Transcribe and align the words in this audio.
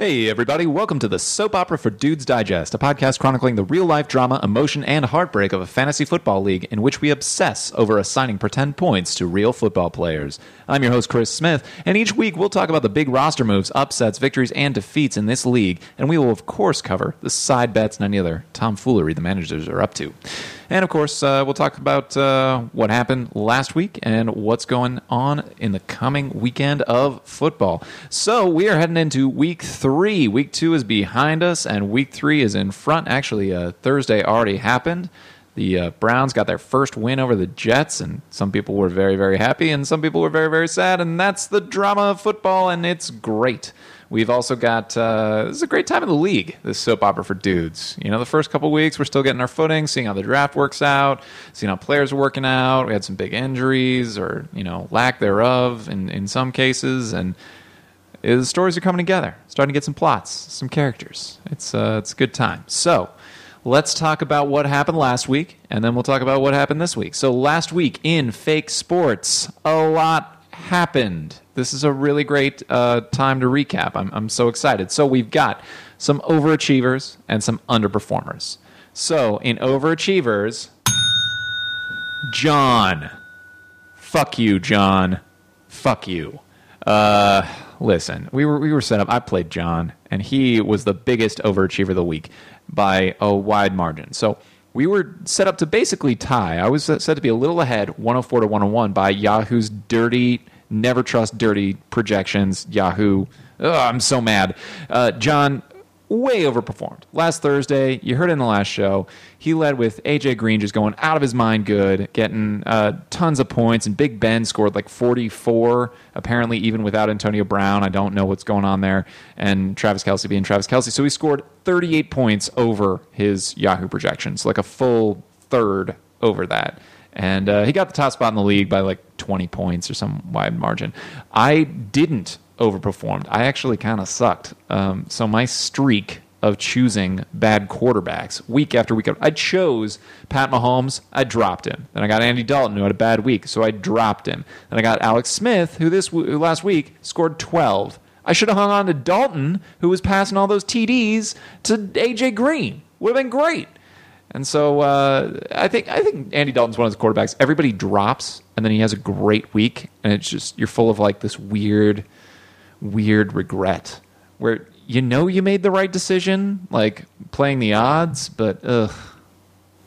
Hey, 0.00 0.30
everybody, 0.30 0.64
welcome 0.64 1.00
to 1.00 1.08
the 1.08 1.18
Soap 1.18 1.56
Opera 1.56 1.76
for 1.76 1.90
Dudes 1.90 2.24
Digest, 2.24 2.72
a 2.72 2.78
podcast 2.78 3.18
chronicling 3.18 3.56
the 3.56 3.64
real 3.64 3.84
life 3.84 4.06
drama, 4.06 4.38
emotion, 4.44 4.84
and 4.84 5.04
heartbreak 5.04 5.52
of 5.52 5.60
a 5.60 5.66
fantasy 5.66 6.04
football 6.04 6.40
league 6.40 6.68
in 6.70 6.82
which 6.82 7.00
we 7.00 7.10
obsess 7.10 7.72
over 7.74 7.98
assigning 7.98 8.38
pretend 8.38 8.76
points 8.76 9.16
to 9.16 9.26
real 9.26 9.52
football 9.52 9.90
players. 9.90 10.38
I'm 10.68 10.84
your 10.84 10.92
host, 10.92 11.08
Chris 11.08 11.34
Smith, 11.34 11.68
and 11.84 11.96
each 11.96 12.14
week 12.14 12.36
we'll 12.36 12.48
talk 12.48 12.68
about 12.68 12.82
the 12.82 12.88
big 12.88 13.08
roster 13.08 13.42
moves, 13.42 13.72
upsets, 13.74 14.20
victories, 14.20 14.52
and 14.52 14.72
defeats 14.72 15.16
in 15.16 15.26
this 15.26 15.44
league, 15.44 15.80
and 15.98 16.08
we 16.08 16.16
will, 16.16 16.30
of 16.30 16.46
course, 16.46 16.80
cover 16.80 17.16
the 17.20 17.28
side 17.28 17.72
bets 17.72 17.96
and 17.96 18.04
any 18.04 18.20
other 18.20 18.44
tomfoolery 18.52 19.14
the 19.14 19.20
managers 19.20 19.66
are 19.66 19.82
up 19.82 19.94
to. 19.94 20.14
And 20.70 20.82
of 20.82 20.90
course, 20.90 21.22
uh, 21.22 21.42
we'll 21.46 21.54
talk 21.54 21.78
about 21.78 22.14
uh, 22.14 22.60
what 22.72 22.90
happened 22.90 23.34
last 23.34 23.74
week 23.74 23.98
and 24.02 24.34
what's 24.34 24.66
going 24.66 25.00
on 25.08 25.48
in 25.58 25.72
the 25.72 25.80
coming 25.80 26.30
weekend 26.30 26.82
of 26.82 27.22
football. 27.24 27.82
So 28.10 28.46
we 28.46 28.68
are 28.68 28.76
heading 28.76 28.98
into 28.98 29.30
week 29.30 29.62
three. 29.62 30.28
Week 30.28 30.52
two 30.52 30.74
is 30.74 30.84
behind 30.84 31.42
us, 31.42 31.64
and 31.64 31.90
week 31.90 32.12
three 32.12 32.42
is 32.42 32.54
in 32.54 32.70
front. 32.70 33.08
Actually, 33.08 33.54
uh, 33.54 33.72
Thursday 33.80 34.22
already 34.22 34.58
happened. 34.58 35.08
The 35.54 35.78
uh, 35.78 35.90
Browns 35.90 36.34
got 36.34 36.46
their 36.46 36.58
first 36.58 36.96
win 36.96 37.18
over 37.18 37.34
the 37.34 37.46
Jets, 37.46 38.00
and 38.00 38.20
some 38.30 38.52
people 38.52 38.74
were 38.74 38.90
very, 38.90 39.16
very 39.16 39.38
happy, 39.38 39.70
and 39.70 39.88
some 39.88 40.02
people 40.02 40.20
were 40.20 40.28
very, 40.28 40.50
very 40.50 40.68
sad. 40.68 41.00
And 41.00 41.18
that's 41.18 41.46
the 41.46 41.62
drama 41.62 42.02
of 42.02 42.20
football, 42.20 42.68
and 42.68 42.84
it's 42.84 43.10
great. 43.10 43.72
We've 44.10 44.30
also 44.30 44.56
got 44.56 44.96
uh, 44.96 45.44
this 45.44 45.56
is 45.56 45.62
a 45.62 45.66
great 45.66 45.86
time 45.86 46.02
in 46.02 46.08
the 46.08 46.14
league. 46.14 46.56
This 46.62 46.78
soap 46.78 47.02
opera 47.02 47.24
for 47.24 47.34
dudes. 47.34 47.96
You 48.02 48.10
know, 48.10 48.18
the 48.18 48.26
first 48.26 48.50
couple 48.50 48.72
weeks 48.72 48.98
we're 48.98 49.04
still 49.04 49.22
getting 49.22 49.40
our 49.40 49.48
footing, 49.48 49.86
seeing 49.86 50.06
how 50.06 50.14
the 50.14 50.22
draft 50.22 50.56
works 50.56 50.80
out, 50.80 51.22
seeing 51.52 51.68
how 51.68 51.76
players 51.76 52.10
are 52.12 52.16
working 52.16 52.46
out. 52.46 52.86
We 52.86 52.94
had 52.94 53.04
some 53.04 53.16
big 53.16 53.34
injuries 53.34 54.16
or 54.16 54.48
you 54.54 54.64
know 54.64 54.88
lack 54.90 55.18
thereof 55.20 55.88
in 55.88 56.08
in 56.08 56.26
some 56.26 56.52
cases, 56.52 57.12
and 57.12 57.34
the 58.22 58.46
stories 58.46 58.78
are 58.78 58.80
coming 58.80 58.98
together. 59.04 59.36
Starting 59.48 59.72
to 59.72 59.76
get 59.76 59.84
some 59.84 59.94
plots, 59.94 60.30
some 60.30 60.70
characters. 60.70 61.38
It's 61.46 61.74
uh, 61.74 61.96
it's 61.98 62.12
a 62.12 62.16
good 62.16 62.34
time. 62.34 62.64
So. 62.66 63.10
Let's 63.64 63.92
talk 63.92 64.22
about 64.22 64.48
what 64.48 64.64
happened 64.64 64.96
last 64.96 65.28
week, 65.28 65.58
and 65.68 65.84
then 65.84 65.94
we'll 65.94 66.04
talk 66.04 66.22
about 66.22 66.40
what 66.40 66.54
happened 66.54 66.80
this 66.80 66.96
week. 66.96 67.14
So, 67.14 67.32
last 67.32 67.70
week 67.70 67.98
in 68.02 68.30
fake 68.30 68.70
sports, 68.70 69.52
a 69.62 69.88
lot 69.88 70.37
happened. 70.66 71.40
This 71.54 71.72
is 71.72 71.84
a 71.84 71.92
really 71.92 72.24
great 72.24 72.62
uh, 72.68 73.02
time 73.12 73.40
to 73.40 73.46
recap. 73.46 73.92
I'm, 73.94 74.10
I'm 74.12 74.28
so 74.28 74.48
excited. 74.48 74.90
So, 74.90 75.06
we've 75.06 75.30
got 75.30 75.62
some 75.98 76.20
overachievers 76.20 77.16
and 77.28 77.42
some 77.42 77.60
underperformers. 77.68 78.58
So, 78.92 79.38
in 79.38 79.56
overachievers, 79.58 80.70
John. 82.32 83.10
Fuck 83.94 84.38
you, 84.38 84.58
John. 84.58 85.20
Fuck 85.68 86.08
you. 86.08 86.40
Uh, 86.86 87.46
listen, 87.80 88.28
we 88.32 88.44
were 88.44 88.58
we 88.58 88.72
were 88.72 88.80
set 88.80 89.00
up. 89.00 89.10
I 89.10 89.20
played 89.20 89.50
John, 89.50 89.92
and 90.10 90.22
he 90.22 90.60
was 90.60 90.84
the 90.84 90.94
biggest 90.94 91.38
overachiever 91.44 91.90
of 91.90 91.96
the 91.96 92.04
week 92.04 92.30
by 92.68 93.14
a 93.20 93.34
wide 93.34 93.74
margin. 93.74 94.12
So 94.12 94.38
we 94.78 94.86
were 94.86 95.12
set 95.24 95.48
up 95.48 95.58
to 95.58 95.66
basically 95.66 96.14
tie. 96.14 96.58
I 96.58 96.68
was 96.68 96.84
set 96.84 97.02
to 97.16 97.20
be 97.20 97.28
a 97.28 97.34
little 97.34 97.60
ahead, 97.60 97.98
104 97.98 98.42
to 98.42 98.46
101, 98.46 98.92
by 98.92 99.10
Yahoo's 99.10 99.68
dirty, 99.68 100.40
never 100.70 101.02
trust 101.02 101.36
dirty 101.36 101.74
projections. 101.90 102.64
Yahoo. 102.70 103.26
Ugh, 103.58 103.74
I'm 103.74 103.98
so 103.98 104.20
mad. 104.20 104.54
Uh, 104.88 105.10
John 105.10 105.64
way 106.08 106.42
overperformed. 106.42 107.02
Last 107.12 107.42
Thursday, 107.42 108.00
you 108.02 108.16
heard 108.16 108.30
in 108.30 108.38
the 108.38 108.44
last 108.44 108.66
show, 108.66 109.06
he 109.38 109.54
led 109.54 109.78
with 109.78 110.02
AJ 110.04 110.36
Green 110.36 110.60
just 110.60 110.74
going 110.74 110.94
out 110.98 111.16
of 111.16 111.22
his 111.22 111.34
mind 111.34 111.66
good, 111.66 112.08
getting 112.12 112.62
uh, 112.66 113.00
tons 113.10 113.40
of 113.40 113.48
points, 113.48 113.86
and 113.86 113.96
Big 113.96 114.18
Ben 114.18 114.44
scored 114.44 114.74
like 114.74 114.88
44, 114.88 115.92
apparently 116.14 116.58
even 116.58 116.82
without 116.82 117.10
Antonio 117.10 117.44
Brown. 117.44 117.84
I 117.84 117.88
don't 117.88 118.14
know 118.14 118.24
what's 118.24 118.44
going 118.44 118.64
on 118.64 118.80
there, 118.80 119.04
and 119.36 119.76
Travis 119.76 120.02
Kelce 120.02 120.28
being 120.28 120.42
Travis 120.42 120.66
Kelce. 120.66 120.90
So 120.90 121.02
he 121.04 121.10
scored 121.10 121.42
38 121.64 122.10
points 122.10 122.50
over 122.56 123.00
his 123.12 123.56
Yahoo 123.56 123.88
projections, 123.88 124.46
like 124.46 124.58
a 124.58 124.62
full 124.62 125.22
third 125.50 125.96
over 126.22 126.46
that. 126.46 126.80
And 127.12 127.48
uh, 127.48 127.64
he 127.64 127.72
got 127.72 127.88
the 127.88 127.94
top 127.94 128.12
spot 128.12 128.32
in 128.32 128.36
the 128.36 128.42
league 128.42 128.68
by 128.68 128.80
like 128.80 128.98
20 129.16 129.48
points 129.48 129.90
or 129.90 129.94
some 129.94 130.32
wide 130.32 130.58
margin. 130.58 130.92
I 131.32 131.64
didn't 131.64 132.38
overperformed. 132.58 133.26
I 133.28 133.44
actually 133.44 133.76
kind 133.76 134.00
of 134.00 134.08
sucked. 134.08 134.54
Um, 134.68 135.06
so 135.08 135.26
my 135.26 135.44
streak 135.44 136.20
of 136.42 136.56
choosing 136.58 137.24
bad 137.34 137.68
quarterbacks 137.68 138.48
week 138.48 138.74
after 138.74 138.94
week. 138.94 139.08
I 139.20 139.30
chose 139.30 139.98
Pat 140.28 140.50
Mahomes. 140.50 141.00
I 141.12 141.24
dropped 141.24 141.66
him. 141.66 141.88
Then 141.92 142.04
I 142.04 142.06
got 142.06 142.22
Andy 142.22 142.44
Dalton, 142.44 142.76
who 142.76 142.82
had 142.84 142.92
a 142.92 142.94
bad 142.94 143.24
week, 143.24 143.48
so 143.48 143.62
I 143.62 143.70
dropped 143.72 144.26
him. 144.26 144.44
Then 144.70 144.78
I 144.78 144.82
got 144.82 145.02
Alex 145.02 145.30
Smith, 145.30 145.78
who 145.78 145.90
this 145.90 146.08
who 146.08 146.38
last 146.38 146.62
week 146.62 146.94
scored 147.02 147.38
12. 147.38 147.98
I 148.24 148.32
should 148.32 148.48
have 148.48 148.58
hung 148.58 148.70
on 148.70 148.86
to 148.86 148.94
Dalton, 148.94 149.60
who 149.80 149.88
was 149.88 150.00
passing 150.00 150.36
all 150.36 150.46
those 150.46 150.64
TDs 150.64 151.34
to 151.64 151.78
AJ 151.78 152.34
Green. 152.34 152.82
Would 153.00 153.16
have 153.16 153.24
been 153.24 153.30
great. 153.30 153.68
And 154.30 154.46
so 154.46 154.80
uh, 154.80 155.40
I 155.52 155.68
think 155.68 155.88
I 155.88 156.00
think 156.00 156.34
Andy 156.34 156.52
Dalton's 156.52 156.76
one 156.76 156.86
of 156.86 156.92
those 156.92 157.00
quarterbacks. 157.00 157.34
Everybody 157.40 157.72
drops, 157.72 158.42
and 158.56 158.64
then 158.64 158.72
he 158.72 158.80
has 158.80 158.92
a 158.92 158.96
great 158.96 159.52
week, 159.54 159.90
and 160.04 160.12
it's 160.12 160.28
just 160.28 160.58
you're 160.58 160.68
full 160.68 160.90
of 160.90 160.98
like 160.98 161.20
this 161.20 161.38
weird 161.38 162.04
weird 162.80 163.32
regret 163.32 164.00
where 164.38 164.68
you 164.86 165.02
know 165.02 165.26
you 165.26 165.42
made 165.42 165.62
the 165.62 165.70
right 165.70 165.90
decision, 165.90 166.66
like 166.70 167.04
playing 167.30 167.58
the 167.58 167.72
odds, 167.74 168.28
but 168.28 168.64
ugh, 168.64 168.92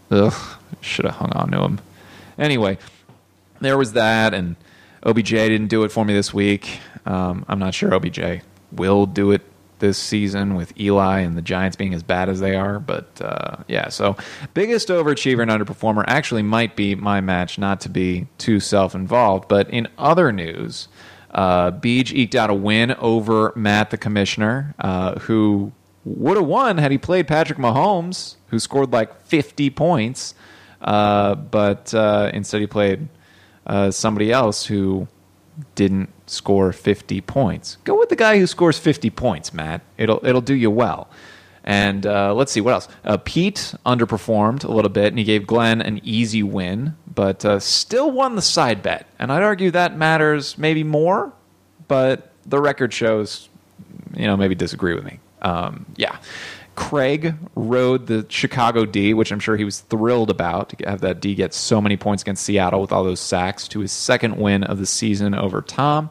ugh, 0.10 0.60
should 0.82 1.06
have 1.06 1.16
hung 1.16 1.32
on 1.34 1.52
to 1.52 1.62
him. 1.62 1.80
Anyway, 2.38 2.78
there 3.60 3.78
was 3.78 3.94
that, 3.94 4.34
and 4.34 4.56
OBJ 5.04 5.30
didn't 5.30 5.68
do 5.68 5.84
it 5.84 5.92
for 5.92 6.04
me 6.04 6.14
this 6.14 6.34
week. 6.34 6.80
Um, 7.06 7.46
I'm 7.48 7.60
not 7.60 7.74
sure 7.74 7.94
OBJ 7.94 8.42
will 8.72 9.06
do 9.06 9.32
it 9.32 9.42
this 9.82 9.98
season 9.98 10.56
with 10.56 10.80
Eli 10.80 11.20
and 11.20 11.38
the 11.38 11.42
Giants 11.42 11.76
being 11.76 11.94
as 11.94 12.02
bad 12.02 12.30
as 12.30 12.40
they 12.40 12.56
are. 12.56 12.80
But 12.80 13.22
uh, 13.22 13.58
yeah, 13.68 13.90
so 13.90 14.16
biggest 14.54 14.88
overachiever 14.88 15.42
and 15.42 15.52
underperformer 15.52 16.06
actually 16.08 16.44
might 16.44 16.78
be 16.78 16.96
my 16.96 17.20
match, 17.20 17.58
not 17.58 17.82
to 17.82 17.90
be 17.90 18.28
too 18.38 18.62
self 18.62 18.96
involved. 18.96 19.50
But 19.50 19.70
in 19.70 19.90
other 19.98 20.32
news, 20.32 20.88
uh, 21.32 21.72
Beach 21.72 22.14
eked 22.14 22.36
out 22.36 22.50
a 22.50 22.54
win 22.54 22.94
over 22.94 23.52
Matt, 23.58 23.90
the 23.90 23.98
commissioner, 23.98 24.74
uh, 24.80 25.20
who 25.20 25.74
would 26.06 26.38
have 26.38 26.48
won 26.48 26.78
had 26.78 26.92
he 26.92 26.98
played 26.98 27.28
Patrick 27.28 27.60
Mahomes, 27.60 28.36
who 28.48 28.60
scored 28.60 28.94
like 28.94 29.22
50 29.26 29.70
points. 29.72 30.34
Uh, 30.80 31.36
but 31.36 31.94
uh, 31.94 32.32
instead, 32.34 32.62
he 32.62 32.68
played 32.68 33.08
uh, 33.68 33.92
somebody 33.92 34.32
else 34.32 34.66
who 34.66 35.08
didn't 35.76 36.10
score 36.28 36.72
50 36.72 37.22
points. 37.22 37.78
Go 37.84 37.98
with 37.98 38.10
the 38.10 38.16
guy 38.16 38.40
who 38.40 38.48
scores 38.48 38.80
50 38.80 39.10
points, 39.10 39.54
Matt. 39.54 39.82
It'll 39.98 40.26
it'll 40.26 40.42
do 40.42 40.54
you 40.54 40.72
well. 40.72 41.10
And 41.64 42.06
uh, 42.08 42.34
let's 42.34 42.52
see 42.52 42.62
what 42.62 42.74
else. 42.74 42.88
Uh, 43.04 43.18
Pete 43.18 43.76
underperformed 43.86 44.64
a 44.64 44.72
little 44.72 44.90
bit, 44.90 45.08
and 45.08 45.20
he 45.20 45.24
gave 45.24 45.46
Glenn 45.46 45.82
an 45.82 46.02
easy 46.04 46.42
win, 46.42 46.96
but 47.14 47.46
uh, 47.46 47.60
still 47.60 48.12
won 48.12 48.36
the 48.36 48.42
side 48.42 48.82
bet. 48.82 49.08
And 49.20 49.32
I'd 49.32 49.44
argue 49.44 49.70
that 49.72 49.96
matters 49.96 50.58
maybe 50.58 50.84
more, 50.84 51.32
but 51.88 52.32
the 52.48 52.60
record 52.60 52.92
shows, 52.94 53.48
you 54.16 54.26
know, 54.26 54.36
maybe 54.36 54.56
disagree 54.56 54.96
with 54.96 55.04
me. 55.04 55.20
Um, 55.44 55.86
yeah. 55.98 56.18
Craig 56.82 57.36
rode 57.56 58.08
the 58.08 58.26
Chicago 58.28 58.86
D, 58.86 59.14
which 59.14 59.32
I'm 59.32 59.40
sure 59.40 59.56
he 59.56 59.64
was 59.64 59.82
thrilled 59.82 60.32
about 60.32 60.70
to 60.70 60.90
have 60.90 61.02
that 61.02 61.22
D 61.22 61.36
get 61.36 61.54
so 61.54 61.80
many 61.80 61.96
points 61.96 62.24
against 62.24 62.44
Seattle 62.44 62.82
with 62.82 62.92
all 62.92 63.04
those 63.04 63.20
sacks 63.20 63.68
to 63.70 63.82
his 63.82 63.92
second 63.92 64.38
win 64.38 64.64
of 64.64 64.80
the 64.80 64.88
season 64.88 65.36
over 65.36 65.62
Tom. 65.62 66.10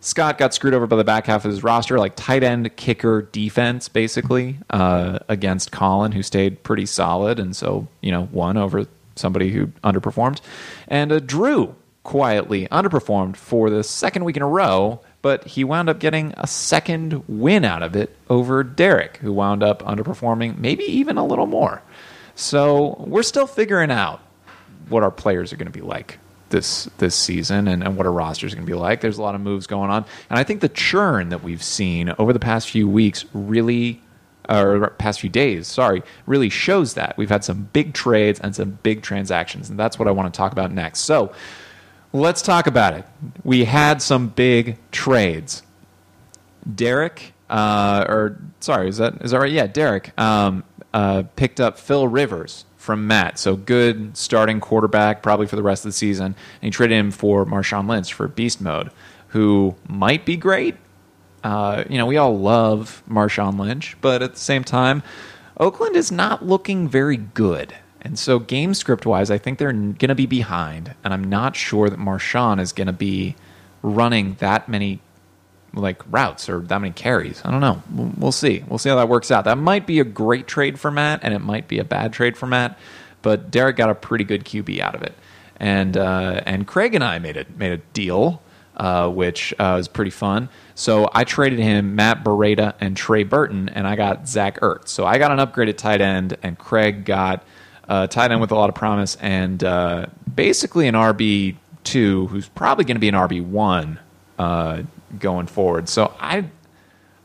Scott 0.00 0.36
got 0.36 0.52
screwed 0.52 0.74
over 0.74 0.86
by 0.86 0.96
the 0.96 1.04
back 1.04 1.26
half 1.26 1.46
of 1.46 1.50
his 1.50 1.64
roster, 1.64 1.98
like 1.98 2.16
tight 2.16 2.42
end, 2.42 2.76
kicker, 2.76 3.22
defense, 3.22 3.88
basically, 3.88 4.58
uh, 4.68 5.20
against 5.28 5.72
Colin, 5.72 6.12
who 6.12 6.22
stayed 6.22 6.62
pretty 6.62 6.86
solid, 6.86 7.40
and 7.40 7.56
so 7.56 7.88
you 8.02 8.12
know 8.12 8.28
won 8.30 8.58
over 8.58 8.86
somebody 9.16 9.50
who 9.50 9.68
underperformed. 9.82 10.40
And 10.86 11.10
uh, 11.12 11.20
Drew 11.20 11.74
quietly 12.02 12.68
underperformed 12.68 13.36
for 13.36 13.70
the 13.70 13.82
second 13.82 14.24
week 14.24 14.36
in 14.36 14.42
a 14.42 14.48
row, 14.48 15.00
but 15.22 15.44
he 15.44 15.64
wound 15.64 15.88
up 15.88 15.98
getting 15.98 16.34
a 16.36 16.46
second 16.46 17.22
win 17.28 17.64
out 17.64 17.82
of 17.82 17.94
it 17.94 18.16
over 18.28 18.62
Derek, 18.62 19.18
who 19.18 19.32
wound 19.32 19.62
up 19.62 19.82
underperforming, 19.82 20.58
maybe 20.58 20.84
even 20.84 21.18
a 21.18 21.24
little 21.24 21.46
more. 21.46 21.82
So 22.34 23.04
we're 23.06 23.22
still 23.22 23.46
figuring 23.46 23.90
out 23.90 24.20
what 24.88 25.02
our 25.02 25.10
players 25.10 25.52
are 25.52 25.56
going 25.56 25.70
to 25.70 25.72
be 25.72 25.82
like 25.82 26.18
this 26.50 26.88
this 26.98 27.14
season 27.14 27.68
and, 27.68 27.82
and 27.82 27.96
what 27.96 28.06
our 28.06 28.12
roster 28.12 28.46
is 28.46 28.54
going 28.54 28.66
to 28.66 28.70
be 28.70 28.76
like. 28.76 29.00
There's 29.00 29.18
a 29.18 29.22
lot 29.22 29.34
of 29.34 29.40
moves 29.40 29.66
going 29.66 29.90
on, 29.90 30.04
and 30.28 30.38
I 30.38 30.44
think 30.44 30.60
the 30.60 30.68
churn 30.68 31.28
that 31.30 31.42
we've 31.42 31.62
seen 31.62 32.12
over 32.18 32.32
the 32.32 32.40
past 32.40 32.70
few 32.70 32.88
weeks 32.88 33.24
really, 33.32 34.02
or 34.48 34.90
past 34.90 35.20
few 35.20 35.30
days, 35.30 35.66
sorry, 35.66 36.02
really 36.26 36.48
shows 36.48 36.94
that 36.94 37.16
we've 37.16 37.28
had 37.28 37.44
some 37.44 37.68
big 37.72 37.94
trades 37.94 38.40
and 38.40 38.54
some 38.54 38.78
big 38.82 39.02
transactions, 39.02 39.70
and 39.70 39.78
that's 39.78 39.98
what 39.98 40.08
I 40.08 40.10
want 40.10 40.32
to 40.32 40.36
talk 40.36 40.52
about 40.52 40.72
next. 40.72 41.00
So 41.00 41.32
let's 42.12 42.42
talk 42.42 42.66
about 42.66 42.94
it. 42.94 43.04
We 43.44 43.64
had 43.64 44.02
some 44.02 44.28
big 44.28 44.76
trades. 44.90 45.62
Derek, 46.74 47.32
uh, 47.48 48.04
or 48.08 48.38
sorry, 48.60 48.88
is 48.88 48.98
that 48.98 49.22
is 49.22 49.30
that 49.30 49.38
right? 49.38 49.50
Yeah, 49.52 49.66
Derek 49.66 50.18
um, 50.20 50.64
uh, 50.92 51.22
picked 51.36 51.60
up 51.60 51.78
Phil 51.78 52.06
Rivers 52.08 52.64
from 52.76 53.06
Matt. 53.06 53.38
So 53.38 53.56
good 53.56 54.16
starting 54.16 54.60
quarterback 54.60 55.22
probably 55.22 55.46
for 55.46 55.56
the 55.56 55.62
rest 55.62 55.84
of 55.84 55.90
the 55.90 55.96
season. 55.96 56.26
And 56.26 56.34
he 56.62 56.70
traded 56.70 56.98
him 56.98 57.10
for 57.10 57.44
Marshawn 57.46 57.88
Lynch 57.88 58.12
for 58.12 58.28
Beast 58.28 58.60
Mode, 58.60 58.90
who 59.28 59.74
might 59.88 60.24
be 60.24 60.36
great, 60.36 60.76
Uh, 61.42 61.84
you 61.88 61.96
know, 61.96 62.06
we 62.06 62.16
all 62.16 62.38
love 62.38 63.02
Marshawn 63.08 63.58
Lynch, 63.58 63.96
but 64.00 64.22
at 64.22 64.34
the 64.34 64.40
same 64.40 64.64
time, 64.64 65.02
Oakland 65.58 65.96
is 65.96 66.12
not 66.12 66.44
looking 66.44 66.88
very 66.88 67.16
good. 67.16 67.74
And 68.02 68.18
so, 68.18 68.38
game 68.38 68.74
script 68.74 69.04
wise, 69.04 69.30
I 69.30 69.38
think 69.38 69.58
they're 69.58 69.72
going 69.72 69.96
to 69.96 70.14
be 70.14 70.26
behind. 70.26 70.94
And 71.04 71.12
I'm 71.12 71.24
not 71.24 71.54
sure 71.54 71.90
that 71.90 71.98
Marshawn 71.98 72.60
is 72.60 72.72
going 72.72 72.86
to 72.86 72.92
be 72.92 73.36
running 73.82 74.34
that 74.40 74.68
many 74.68 75.00
like 75.74 76.02
routes 76.10 76.48
or 76.48 76.60
that 76.60 76.80
many 76.80 76.92
carries. 76.92 77.42
I 77.44 77.50
don't 77.50 77.60
know. 77.60 77.82
We'll, 78.18 78.32
see. 78.32 78.64
We'll 78.66 78.78
see 78.78 78.88
how 78.88 78.96
that 78.96 79.08
works 79.08 79.30
out. 79.30 79.44
That 79.44 79.58
might 79.58 79.86
be 79.86 80.00
a 80.00 80.04
great 80.04 80.46
trade 80.46 80.80
for 80.80 80.90
Matt, 80.90 81.20
and 81.22 81.32
it 81.32 81.38
might 81.40 81.68
be 81.68 81.78
a 81.78 81.84
bad 81.84 82.12
trade 82.12 82.36
for 82.36 82.46
Matt. 82.46 82.78
But 83.22 83.50
Derek 83.50 83.76
got 83.76 83.90
a 83.90 83.94
pretty 83.94 84.24
good 84.24 84.44
QB 84.44 84.80
out 84.80 84.94
of 84.94 85.02
it, 85.02 85.14
and 85.56 85.96
uh, 85.96 86.40
and 86.46 86.66
Craig 86.66 86.94
and 86.94 87.04
I 87.04 87.18
made 87.18 87.36
a 87.36 87.44
made 87.54 87.72
a 87.72 87.76
deal, 87.92 88.42
uh, 88.76 89.10
which 89.10 89.52
uh, 89.58 89.74
was 89.76 89.88
pretty 89.88 90.10
fun. 90.10 90.48
So 90.74 91.10
I 91.12 91.24
traded 91.24 91.58
him 91.58 91.94
Matt 91.94 92.24
Breida 92.24 92.74
and 92.80 92.96
Trey 92.96 93.24
Burton, 93.24 93.68
and 93.68 93.86
I 93.86 93.94
got 93.94 94.26
Zach 94.26 94.58
Ertz. 94.60 94.88
So 94.88 95.04
I 95.04 95.18
got 95.18 95.30
an 95.30 95.38
upgraded 95.38 95.76
tight 95.76 96.00
end, 96.00 96.38
and 96.42 96.58
Craig 96.58 97.04
got 97.04 97.44
a 97.90 98.06
tight 98.06 98.30
end 98.30 98.40
with 98.40 98.52
a 98.52 98.54
lot 98.54 98.70
of 98.70 98.74
promise, 98.76 99.16
and 99.16 99.62
uh, 99.62 100.06
basically 100.32 100.86
an 100.86 100.94
RB 100.94 101.56
two 101.82 102.28
who's 102.28 102.48
probably 102.48 102.84
going 102.84 102.94
to 102.94 103.00
be 103.00 103.08
an 103.08 103.14
RB 103.14 103.44
one 103.44 103.98
uh, 104.38 104.82
going 105.18 105.46
forward. 105.46 105.88
So 105.88 106.14
I, 106.20 106.44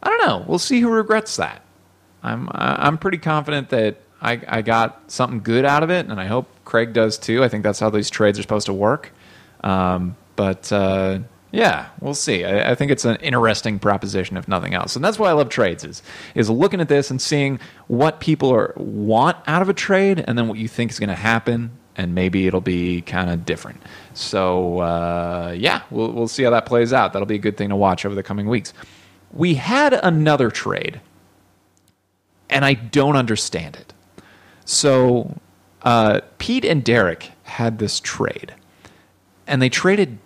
I 0.01 0.09
don't 0.09 0.27
know. 0.27 0.43
We'll 0.47 0.59
see 0.59 0.81
who 0.81 0.89
regrets 0.89 1.35
that. 1.37 1.61
I'm 2.23 2.49
I'm 2.51 2.97
pretty 2.97 3.19
confident 3.19 3.69
that 3.69 3.97
I, 4.19 4.41
I 4.47 4.61
got 4.63 5.11
something 5.11 5.41
good 5.41 5.65
out 5.65 5.83
of 5.83 5.91
it, 5.91 6.07
and 6.07 6.19
I 6.19 6.25
hope 6.25 6.47
Craig 6.65 6.93
does 6.93 7.19
too. 7.19 7.43
I 7.43 7.47
think 7.47 7.63
that's 7.63 7.79
how 7.79 7.91
these 7.91 8.09
trades 8.09 8.39
are 8.39 8.41
supposed 8.41 8.65
to 8.65 8.73
work. 8.73 9.11
Um, 9.63 10.17
but 10.35 10.71
uh, 10.71 11.19
yeah, 11.55 11.87
we'll 12.01 12.13
see. 12.13 12.43
I, 12.43 12.71
I, 12.71 12.75
think 12.75 12.91
it's 12.91 13.05
an 13.05 13.15
interesting 13.17 13.79
proposition, 13.79 14.35
if 14.35 14.47
nothing 14.47 14.73
else, 14.73 14.95
and 14.95 15.05
that's 15.05 15.17
why 15.17 15.29
I 15.29 15.31
love 15.31 15.49
trades 15.49 15.83
is 15.83 16.03
is 16.35 16.49
looking 16.49 16.81
at 16.81 16.89
this 16.89 17.09
and 17.09 17.21
seeing 17.21 17.59
what 17.87 18.19
people 18.19 18.53
are 18.53 18.73
want 18.75 19.37
out 19.47 19.61
of 19.61 19.69
a 19.69 19.73
trade, 19.73 20.23
and 20.27 20.37
then 20.37 20.47
what 20.49 20.57
you 20.57 20.67
think 20.67 20.91
is 20.91 20.99
going 20.99 21.09
to 21.09 21.15
happen, 21.15 21.71
and 21.95 22.13
maybe 22.13 22.45
it'll 22.45 22.59
be 22.59 23.01
kind 23.01 23.29
of 23.29 23.45
different. 23.45 23.81
So 24.13 24.79
uh, 24.79 25.55
yeah, 25.57 25.83
we'll 25.89 26.11
we'll 26.11 26.27
see 26.27 26.43
how 26.43 26.49
that 26.49 26.65
plays 26.65 26.91
out. 26.91 27.13
That'll 27.13 27.25
be 27.25 27.35
a 27.35 27.39
good 27.39 27.57
thing 27.57 27.69
to 27.69 27.75
watch 27.75 28.05
over 28.05 28.15
the 28.15 28.23
coming 28.23 28.47
weeks. 28.47 28.73
We 29.31 29.53
had 29.53 29.93
another 29.93 30.51
trade, 30.51 30.99
and 32.49 32.65
I 32.65 32.73
don't 32.73 33.15
understand 33.15 33.77
it. 33.77 33.93
So 34.65 35.39
uh, 35.83 36.19
Pete 36.37 36.65
and 36.65 36.83
Derek 36.83 37.31
had 37.43 37.79
this 37.79 38.01
trade, 38.01 38.53
and 39.47 39.61
they 39.61 39.69
traded. 39.69 40.17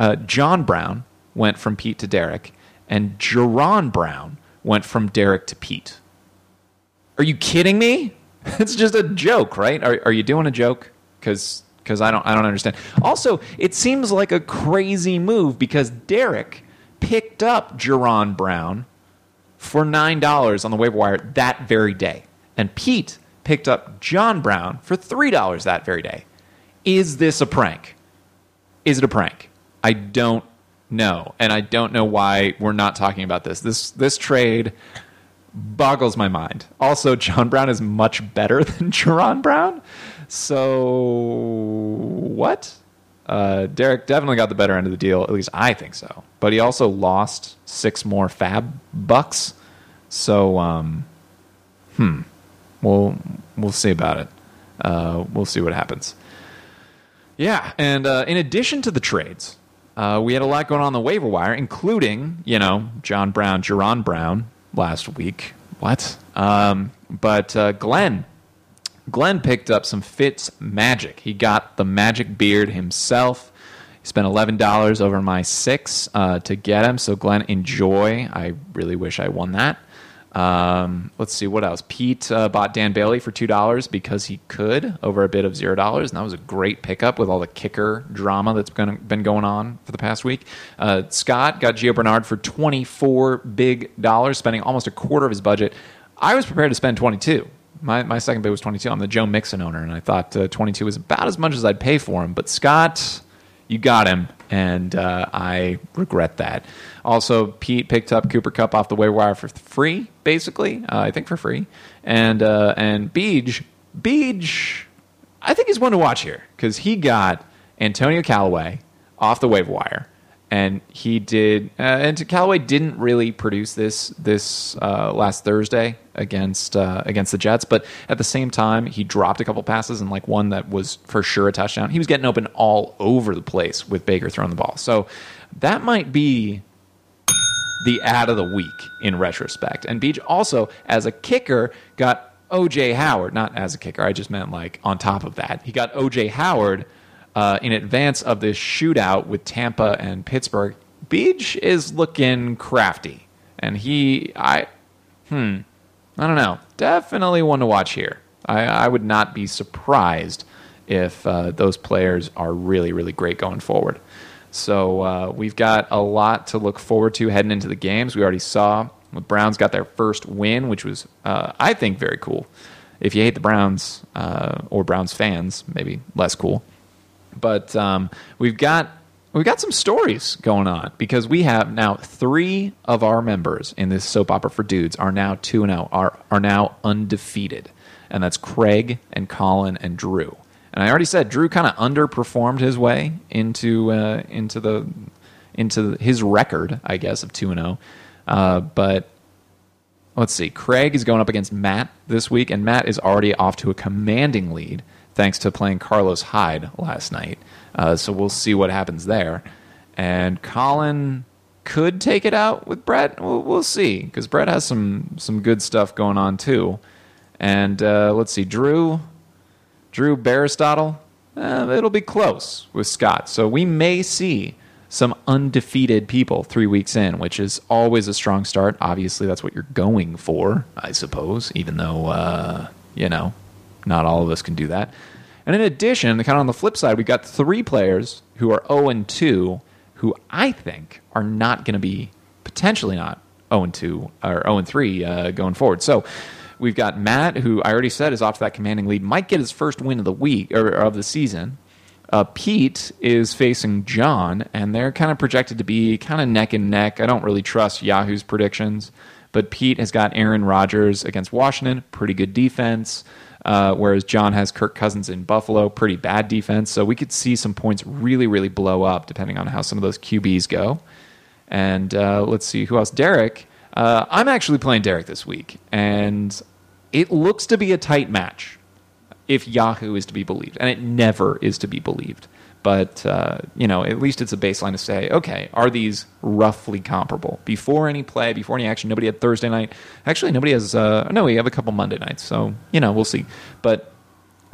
Uh, 0.00 0.16
John 0.16 0.62
Brown 0.62 1.04
went 1.34 1.58
from 1.58 1.76
Pete 1.76 1.98
to 1.98 2.06
Derek, 2.06 2.54
and 2.88 3.18
Jaron 3.18 3.92
Brown 3.92 4.38
went 4.64 4.86
from 4.86 5.08
Derek 5.08 5.46
to 5.48 5.54
Pete. 5.54 6.00
Are 7.18 7.24
you 7.24 7.36
kidding 7.36 7.78
me? 7.78 8.14
It's 8.58 8.74
just 8.74 8.94
a 8.94 9.02
joke, 9.02 9.58
right? 9.58 9.84
Are, 9.84 10.00
are 10.06 10.12
you 10.12 10.22
doing 10.22 10.46
a 10.46 10.50
joke? 10.50 10.90
Because 11.20 11.62
because 11.84 12.00
I 12.00 12.10
don't 12.10 12.26
I 12.26 12.34
don't 12.34 12.46
understand. 12.46 12.74
Also, 13.02 13.38
it 13.58 13.74
seems 13.74 14.10
like 14.10 14.32
a 14.32 14.40
crazy 14.40 15.18
move 15.18 15.58
because 15.58 15.90
Derek 15.90 16.64
picked 17.00 17.42
up 17.42 17.78
Jaron 17.78 18.34
Brown 18.34 18.86
for 19.58 19.84
nine 19.84 20.20
dollars 20.20 20.64
on 20.64 20.70
the 20.70 20.78
waiver 20.78 20.96
wire 20.96 21.18
that 21.34 21.68
very 21.68 21.92
day, 21.92 22.24
and 22.56 22.74
Pete 22.74 23.18
picked 23.44 23.68
up 23.68 24.00
John 24.00 24.40
Brown 24.40 24.78
for 24.80 24.96
three 24.96 25.30
dollars 25.30 25.64
that 25.64 25.84
very 25.84 26.00
day. 26.00 26.24
Is 26.86 27.18
this 27.18 27.42
a 27.42 27.46
prank? 27.46 27.94
Is 28.86 28.96
it 28.96 29.04
a 29.04 29.08
prank? 29.08 29.49
I 29.82 29.92
don't 29.92 30.44
know, 30.90 31.34
and 31.38 31.52
I 31.52 31.60
don't 31.60 31.92
know 31.92 32.04
why 32.04 32.54
we're 32.58 32.72
not 32.72 32.96
talking 32.96 33.24
about 33.24 33.44
this. 33.44 33.60
This 33.60 33.90
this 33.92 34.18
trade 34.18 34.72
boggles 35.54 36.16
my 36.16 36.28
mind. 36.28 36.66
Also, 36.80 37.16
John 37.16 37.48
Brown 37.48 37.68
is 37.68 37.80
much 37.80 38.34
better 38.34 38.64
than 38.64 38.90
Jaron 38.90 39.42
Brown. 39.42 39.82
So 40.28 40.82
what? 42.20 42.74
Uh, 43.26 43.66
Derek 43.66 44.06
definitely 44.06 44.36
got 44.36 44.48
the 44.48 44.54
better 44.56 44.76
end 44.76 44.86
of 44.86 44.90
the 44.90 44.96
deal. 44.96 45.22
At 45.22 45.30
least 45.30 45.50
I 45.54 45.72
think 45.72 45.94
so. 45.94 46.24
But 46.40 46.52
he 46.52 46.58
also 46.58 46.88
lost 46.88 47.56
six 47.68 48.04
more 48.04 48.26
FAAB 48.26 48.72
bucks. 48.92 49.54
So, 50.08 50.58
um, 50.58 51.06
hmm, 51.96 52.22
we'll 52.82 53.16
we'll 53.56 53.70
see 53.72 53.90
about 53.90 54.18
it. 54.18 54.28
Uh, 54.80 55.24
we'll 55.32 55.44
see 55.44 55.60
what 55.60 55.72
happens. 55.72 56.14
Yeah, 57.36 57.72
and 57.78 58.06
uh, 58.06 58.24
in 58.26 58.36
addition 58.36 58.82
to 58.82 58.90
the 58.90 59.00
trades, 59.00 59.56
uh, 60.00 60.18
we 60.18 60.32
had 60.32 60.40
a 60.40 60.46
lot 60.46 60.66
going 60.66 60.80
on, 60.80 60.94
the 60.94 61.00
waiver 61.00 61.28
wire, 61.28 61.52
including 61.52 62.38
you 62.46 62.58
know 62.58 62.88
John 63.02 63.32
Brown, 63.32 63.62
Jaron 63.62 64.02
Brown 64.02 64.46
last 64.74 65.10
week. 65.10 65.52
What? 65.78 66.16
Um, 66.34 66.92
but 67.10 67.54
uh, 67.54 67.72
Glenn 67.72 68.24
Glenn 69.10 69.40
picked 69.40 69.70
up 69.70 69.84
some 69.84 70.00
Fitz 70.00 70.50
magic. 70.58 71.20
He 71.20 71.34
got 71.34 71.76
the 71.76 71.84
magic 71.84 72.38
beard 72.38 72.70
himself. 72.70 73.52
He 74.00 74.06
spent 74.06 74.26
eleven 74.26 74.56
dollars 74.56 75.02
over 75.02 75.20
my 75.20 75.42
six 75.42 76.08
uh, 76.14 76.38
to 76.40 76.56
get 76.56 76.86
him. 76.86 76.96
So 76.96 77.14
Glenn, 77.14 77.42
enjoy. 77.42 78.26
I 78.32 78.54
really 78.72 78.96
wish 78.96 79.20
I 79.20 79.28
won 79.28 79.52
that. 79.52 79.78
Um, 80.32 81.10
let's 81.18 81.34
see 81.34 81.46
what 81.48 81.64
else. 81.64 81.82
Pete 81.88 82.30
uh, 82.30 82.48
bought 82.48 82.72
Dan 82.72 82.92
Bailey 82.92 83.18
for 83.18 83.32
two 83.32 83.46
dollars 83.46 83.86
because 83.88 84.26
he 84.26 84.40
could 84.48 84.96
over 85.02 85.24
a 85.24 85.28
bid 85.28 85.44
of 85.44 85.56
zero 85.56 85.74
dollars, 85.74 86.10
and 86.10 86.18
that 86.18 86.22
was 86.22 86.32
a 86.32 86.38
great 86.38 86.82
pickup 86.82 87.18
with 87.18 87.28
all 87.28 87.40
the 87.40 87.48
kicker 87.48 88.04
drama 88.12 88.54
that's 88.54 88.70
been 88.70 88.96
been 88.96 89.22
going 89.22 89.44
on 89.44 89.78
for 89.84 89.92
the 89.92 89.98
past 89.98 90.24
week. 90.24 90.42
Uh, 90.78 91.02
Scott 91.08 91.60
got 91.60 91.74
Gio 91.74 91.94
Bernard 91.94 92.26
for 92.26 92.36
twenty 92.36 92.84
four 92.84 93.38
big 93.38 93.90
dollars, 94.00 94.38
spending 94.38 94.62
almost 94.62 94.86
a 94.86 94.92
quarter 94.92 95.26
of 95.26 95.30
his 95.30 95.40
budget. 95.40 95.74
I 96.16 96.36
was 96.36 96.46
prepared 96.46 96.70
to 96.70 96.76
spend 96.76 96.96
twenty 96.96 97.16
two. 97.16 97.48
My, 97.82 98.02
my 98.02 98.18
second 98.18 98.42
bid 98.42 98.50
was 98.50 98.60
22. 98.60 98.90
I'm 98.90 98.98
the 98.98 99.08
Joe 99.08 99.24
Mixon 99.24 99.62
owner, 99.62 99.82
and 99.82 99.90
I 99.90 100.00
thought 100.00 100.36
uh, 100.36 100.48
22 100.48 100.84
was 100.84 100.96
about 100.96 101.26
as 101.26 101.38
much 101.38 101.54
as 101.54 101.64
I'd 101.64 101.80
pay 101.80 101.96
for 101.96 102.22
him. 102.22 102.34
But 102.34 102.46
Scott, 102.50 103.22
you 103.68 103.78
got 103.78 104.06
him, 104.06 104.28
and 104.50 104.94
uh, 104.94 105.26
I 105.32 105.78
regret 105.94 106.38
that. 106.38 106.64
Also, 107.04 107.48
Pete 107.52 107.88
picked 107.88 108.12
up 108.12 108.28
Cooper 108.30 108.50
Kupp 108.50 108.74
off 108.74 108.88
the 108.88 108.96
waiver 108.96 109.12
wire 109.12 109.34
for 109.34 109.48
free, 109.48 110.10
basically. 110.24 110.84
Uh, 110.88 110.98
I 110.98 111.10
think 111.10 111.28
for 111.28 111.36
free. 111.36 111.66
And 112.04 112.42
uh, 112.42 112.74
and 112.76 113.12
Beej, 113.12 113.62
Beej, 113.98 114.82
I 115.40 115.54
think 115.54 115.68
he's 115.68 115.80
one 115.80 115.92
to 115.92 115.98
watch 115.98 116.22
here 116.22 116.44
because 116.56 116.78
he 116.78 116.96
got 116.96 117.44
Antonio 117.80 118.22
Callaway 118.22 118.80
off 119.18 119.40
the 119.40 119.48
waiver 119.48 119.72
wire 119.72 120.08
and 120.50 120.80
he 120.88 121.18
did. 121.20 121.70
Uh, 121.78 121.82
and 121.82 122.28
Callaway 122.28 122.58
didn't 122.58 122.98
really 122.98 123.30
produce 123.30 123.74
this 123.74 124.08
this 124.10 124.76
uh, 124.76 125.12
last 125.12 125.44
Thursday 125.44 125.96
against 126.14 126.76
uh, 126.76 127.02
against 127.06 127.32
the 127.32 127.38
Jets, 127.38 127.64
but 127.64 127.84
at 128.08 128.18
the 128.18 128.24
same 128.24 128.50
time, 128.50 128.86
he 128.86 129.04
dropped 129.04 129.40
a 129.40 129.44
couple 129.44 129.62
passes 129.62 130.00
and 130.00 130.10
like 130.10 130.26
one 130.26 130.48
that 130.50 130.68
was 130.68 130.96
for 131.06 131.22
sure 131.22 131.48
a 131.48 131.52
touchdown. 131.52 131.90
He 131.90 131.98
was 131.98 132.06
getting 132.06 132.26
open 132.26 132.46
all 132.48 132.96
over 132.98 133.34
the 133.34 133.42
place 133.42 133.88
with 133.88 134.04
Baker 134.04 134.28
throwing 134.28 134.50
the 134.50 134.56
ball. 134.56 134.76
So 134.76 135.06
that 135.60 135.82
might 135.82 136.12
be 136.12 136.62
the 137.84 138.00
ad 138.02 138.28
of 138.28 138.36
the 138.36 138.44
week 138.44 138.66
in 139.02 139.18
retrospect. 139.18 139.86
And 139.86 140.00
Beach 140.00 140.18
also, 140.20 140.68
as 140.86 141.06
a 141.06 141.12
kicker, 141.12 141.72
got 141.96 142.34
OJ 142.50 142.94
Howard. 142.94 143.32
Not 143.32 143.56
as 143.56 143.74
a 143.74 143.78
kicker, 143.78 144.02
I 144.02 144.12
just 144.12 144.30
meant 144.30 144.50
like 144.50 144.80
on 144.82 144.98
top 144.98 145.24
of 145.24 145.36
that, 145.36 145.62
he 145.64 145.72
got 145.72 145.94
OJ 145.94 146.30
Howard 146.30 146.86
uh, 147.34 147.58
in 147.62 147.72
advance 147.72 148.22
of 148.22 148.40
this 148.40 148.56
shootout 148.56 149.26
with 149.26 149.44
Tampa 149.44 149.96
and 149.98 150.24
Pittsburgh, 150.24 150.74
Beach 151.08 151.56
is 151.56 151.92
looking 151.92 152.56
crafty, 152.56 153.26
and 153.58 153.76
he, 153.76 154.32
I, 154.36 154.66
hmm, 155.28 155.58
I 156.18 156.26
don't 156.26 156.36
know, 156.36 156.58
definitely 156.76 157.42
one 157.42 157.60
to 157.60 157.66
watch 157.66 157.92
here. 157.92 158.18
I, 158.46 158.62
I 158.64 158.88
would 158.88 159.04
not 159.04 159.34
be 159.34 159.46
surprised 159.46 160.44
if 160.86 161.26
uh, 161.26 161.52
those 161.52 161.76
players 161.76 162.30
are 162.36 162.52
really, 162.52 162.92
really 162.92 163.12
great 163.12 163.38
going 163.38 163.60
forward. 163.60 164.00
So 164.50 165.02
uh, 165.02 165.32
we've 165.34 165.54
got 165.54 165.86
a 165.90 166.00
lot 166.00 166.48
to 166.48 166.58
look 166.58 166.78
forward 166.78 167.14
to 167.14 167.28
heading 167.28 167.52
into 167.52 167.68
the 167.68 167.76
games. 167.76 168.16
We 168.16 168.22
already 168.22 168.40
saw 168.40 168.88
the 169.12 169.20
Browns 169.20 169.56
got 169.56 169.72
their 169.72 169.84
first 169.84 170.26
win, 170.26 170.68
which 170.68 170.84
was, 170.84 171.06
uh, 171.24 171.52
I 171.58 171.74
think, 171.74 171.98
very 171.98 172.18
cool. 172.20 172.46
If 173.00 173.14
you 173.14 173.22
hate 173.22 173.34
the 173.34 173.40
Browns 173.40 174.04
uh, 174.14 174.62
or 174.70 174.84
Browns 174.84 175.12
fans, 175.12 175.64
maybe 175.72 176.00
less 176.14 176.34
cool. 176.34 176.62
But 177.40 177.74
um, 177.76 178.10
we've 178.38 178.56
got 178.56 178.90
we've 179.32 179.44
got 179.44 179.60
some 179.60 179.72
stories 179.72 180.36
going 180.36 180.66
on 180.66 180.92
because 180.98 181.28
we 181.28 181.42
have 181.42 181.72
now 181.72 181.94
three 181.94 182.72
of 182.84 183.02
our 183.02 183.22
members 183.22 183.74
in 183.76 183.88
this 183.88 184.04
soap 184.04 184.30
opera 184.30 184.50
for 184.50 184.62
dudes 184.62 184.96
are 184.96 185.12
now 185.12 185.38
two 185.42 185.62
and 185.62 185.70
zero 185.70 185.88
oh, 185.92 185.96
are 185.96 186.18
are 186.30 186.40
now 186.40 186.76
undefeated, 186.84 187.70
and 188.10 188.22
that's 188.22 188.36
Craig 188.36 188.98
and 189.12 189.28
Colin 189.28 189.76
and 189.78 189.96
Drew. 189.96 190.36
And 190.72 190.84
I 190.84 190.88
already 190.88 191.04
said 191.04 191.28
Drew 191.28 191.48
kind 191.48 191.66
of 191.66 191.74
underperformed 191.76 192.60
his 192.60 192.78
way 192.78 193.12
into 193.28 193.90
uh, 193.92 194.22
into 194.28 194.60
the 194.60 194.86
into 195.54 195.96
his 196.00 196.22
record, 196.22 196.80
I 196.84 196.96
guess, 196.96 197.22
of 197.22 197.32
two 197.32 197.50
and 197.50 197.58
zero. 197.58 197.78
Oh. 198.28 198.34
Uh, 198.34 198.60
but 198.60 199.08
let's 200.16 200.32
see, 200.32 200.50
Craig 200.50 200.94
is 200.94 201.04
going 201.04 201.20
up 201.20 201.28
against 201.28 201.52
Matt 201.52 201.90
this 202.06 202.30
week, 202.30 202.50
and 202.50 202.64
Matt 202.64 202.88
is 202.88 202.98
already 202.98 203.34
off 203.34 203.56
to 203.56 203.70
a 203.70 203.74
commanding 203.74 204.52
lead 204.52 204.82
thanks 205.20 205.38
to 205.38 205.52
playing 205.52 205.78
Carlos 205.78 206.22
Hyde 206.22 206.70
last 206.78 207.12
night. 207.12 207.38
Uh, 207.74 207.94
so 207.94 208.10
we'll 208.10 208.30
see 208.30 208.54
what 208.54 208.70
happens 208.70 209.04
there. 209.04 209.42
And 209.94 210.40
Colin 210.40 211.26
could 211.64 212.00
take 212.00 212.24
it 212.24 212.32
out 212.32 212.66
with 212.66 212.86
Brett. 212.86 213.20
We'll, 213.20 213.42
we'll 213.42 213.62
see 213.62 214.04
because 214.04 214.26
Brett 214.26 214.48
has 214.48 214.64
some 214.64 215.16
some 215.18 215.42
good 215.42 215.60
stuff 215.60 215.94
going 215.94 216.16
on 216.16 216.38
too. 216.38 216.78
And 217.38 217.82
uh, 217.82 218.14
let's 218.14 218.32
see, 218.32 218.46
Drew, 218.46 219.00
Drew 219.92 220.18
Aristotle. 220.24 220.98
Uh, 221.36 221.68
it'll 221.76 221.90
be 221.90 222.00
close 222.00 222.68
with 222.72 222.86
Scott, 222.86 223.28
so 223.28 223.46
we 223.46 223.66
may 223.66 224.02
see 224.02 224.54
some 224.88 225.14
undefeated 225.26 226.08
people 226.08 226.44
three 226.44 226.66
weeks 226.66 226.96
in, 226.96 227.18
which 227.18 227.38
is 227.38 227.60
always 227.68 228.08
a 228.08 228.14
strong 228.14 228.46
start. 228.46 228.74
Obviously, 228.80 229.26
that's 229.26 229.44
what 229.44 229.52
you're 229.52 229.66
going 229.74 230.16
for, 230.16 230.64
I 230.78 230.92
suppose. 230.92 231.52
Even 231.54 231.76
though 231.76 232.06
uh, 232.06 232.68
you 232.94 233.10
know, 233.10 233.34
not 233.84 234.06
all 234.06 234.22
of 234.22 234.30
us 234.30 234.40
can 234.40 234.54
do 234.54 234.68
that. 234.68 234.94
And 235.46 235.56
in 235.56 235.62
addition, 235.62 236.16
kind 236.18 236.36
of 236.36 236.40
on 236.40 236.46
the 236.46 236.52
flip 236.52 236.76
side, 236.76 236.96
we've 236.96 237.06
got 237.06 237.24
three 237.24 237.62
players 237.62 238.22
who 238.36 238.50
are 238.50 238.62
0 238.68 238.88
and 238.88 239.08
2 239.08 239.60
who 239.94 240.14
I 240.30 240.52
think 240.52 241.02
are 241.12 241.22
not 241.22 241.66
going 241.66 241.74
to 241.74 241.78
be 241.78 242.10
potentially 242.44 242.96
not 242.96 243.20
0 243.52 243.64
and 243.64 243.74
2 243.74 244.10
or 244.24 244.42
0 244.42 244.58
and 244.58 244.66
3 244.66 245.04
uh, 245.04 245.30
going 245.32 245.54
forward. 245.54 245.82
So 245.82 246.04
we've 246.58 246.74
got 246.74 246.98
Matt, 246.98 247.36
who 247.36 247.62
I 247.62 247.72
already 247.72 247.90
said 247.90 248.12
is 248.12 248.22
off 248.22 248.34
to 248.34 248.40
that 248.40 248.54
commanding 248.54 248.86
lead, 248.86 249.02
might 249.02 249.28
get 249.28 249.40
his 249.40 249.50
first 249.50 249.82
win 249.82 249.98
of 249.98 250.04
the 250.04 250.12
week 250.12 250.52
or 250.52 250.68
of 250.68 250.94
the 250.94 251.02
season. 251.02 251.58
Uh, 252.12 252.24
Pete 252.24 252.90
is 253.00 253.34
facing 253.34 253.84
John, 253.84 254.44
and 254.52 254.74
they're 254.74 254.90
kind 254.90 255.10
of 255.12 255.18
projected 255.18 255.58
to 255.58 255.64
be 255.64 255.96
kind 255.98 256.20
of 256.20 256.28
neck 256.28 256.52
and 256.52 256.70
neck. 256.70 256.98
I 256.98 257.06
don't 257.06 257.22
really 257.22 257.42
trust 257.42 257.82
Yahoo's 257.82 258.22
predictions, 258.22 258.90
but 259.32 259.50
Pete 259.50 259.78
has 259.78 259.90
got 259.90 260.16
Aaron 260.16 260.44
Rodgers 260.44 261.04
against 261.04 261.32
Washington, 261.32 261.84
pretty 261.92 262.14
good 262.14 262.34
defense. 262.34 263.04
Uh, 263.44 263.74
whereas 263.74 264.04
John 264.04 264.32
has 264.32 264.52
Kirk 264.52 264.74
Cousins 264.74 265.08
in 265.08 265.24
Buffalo, 265.24 265.68
pretty 265.68 265.96
bad 265.96 266.28
defense. 266.28 266.70
So 266.70 266.84
we 266.84 266.94
could 266.94 267.12
see 267.12 267.36
some 267.36 267.54
points 267.54 267.86
really, 267.86 268.26
really 268.26 268.48
blow 268.48 268.82
up 268.82 269.06
depending 269.06 269.38
on 269.38 269.46
how 269.46 269.62
some 269.62 269.78
of 269.78 269.82
those 269.82 269.98
QBs 269.98 270.48
go. 270.48 270.80
And 271.48 271.94
uh, 271.94 272.24
let's 272.24 272.46
see 272.46 272.64
who 272.64 272.76
else. 272.78 272.90
Derek. 272.90 273.46
Uh, 273.74 274.04
I'm 274.10 274.26
actually 274.26 274.58
playing 274.58 274.82
Derek 274.82 275.06
this 275.06 275.24
week, 275.24 275.58
and 275.70 276.40
it 276.92 277.12
looks 277.12 277.46
to 277.46 277.56
be 277.56 277.70
a 277.72 277.78
tight 277.78 278.10
match 278.10 278.58
if 279.28 279.46
Yahoo 279.46 279.94
is 279.94 280.04
to 280.06 280.12
be 280.12 280.24
believed, 280.24 280.58
and 280.60 280.68
it 280.68 280.80
never 280.80 281.38
is 281.40 281.56
to 281.58 281.68
be 281.68 281.78
believed. 281.78 282.26
But 282.62 283.06
uh, 283.06 283.38
you 283.56 283.66
know, 283.66 283.84
at 283.84 284.00
least 284.00 284.20
it's 284.20 284.32
a 284.32 284.36
baseline 284.36 284.72
to 284.72 284.78
say, 284.78 285.08
okay, 285.08 285.48
are 285.54 285.70
these 285.70 286.06
roughly 286.22 286.80
comparable? 286.80 287.40
Before 287.44 287.88
any 287.88 288.02
play, 288.02 288.32
before 288.32 288.56
any 288.56 288.66
action, 288.66 288.88
nobody 288.88 289.06
had 289.06 289.20
Thursday 289.20 289.48
night. 289.48 289.72
Actually, 290.04 290.32
nobody 290.32 290.52
has. 290.52 290.74
Uh, 290.74 291.08
no, 291.10 291.24
we 291.24 291.36
have 291.36 291.46
a 291.46 291.50
couple 291.50 291.72
Monday 291.72 291.98
nights, 291.98 292.22
so 292.22 292.54
you 292.72 292.80
know, 292.80 292.92
we'll 292.92 293.04
see. 293.04 293.24
But 293.62 293.92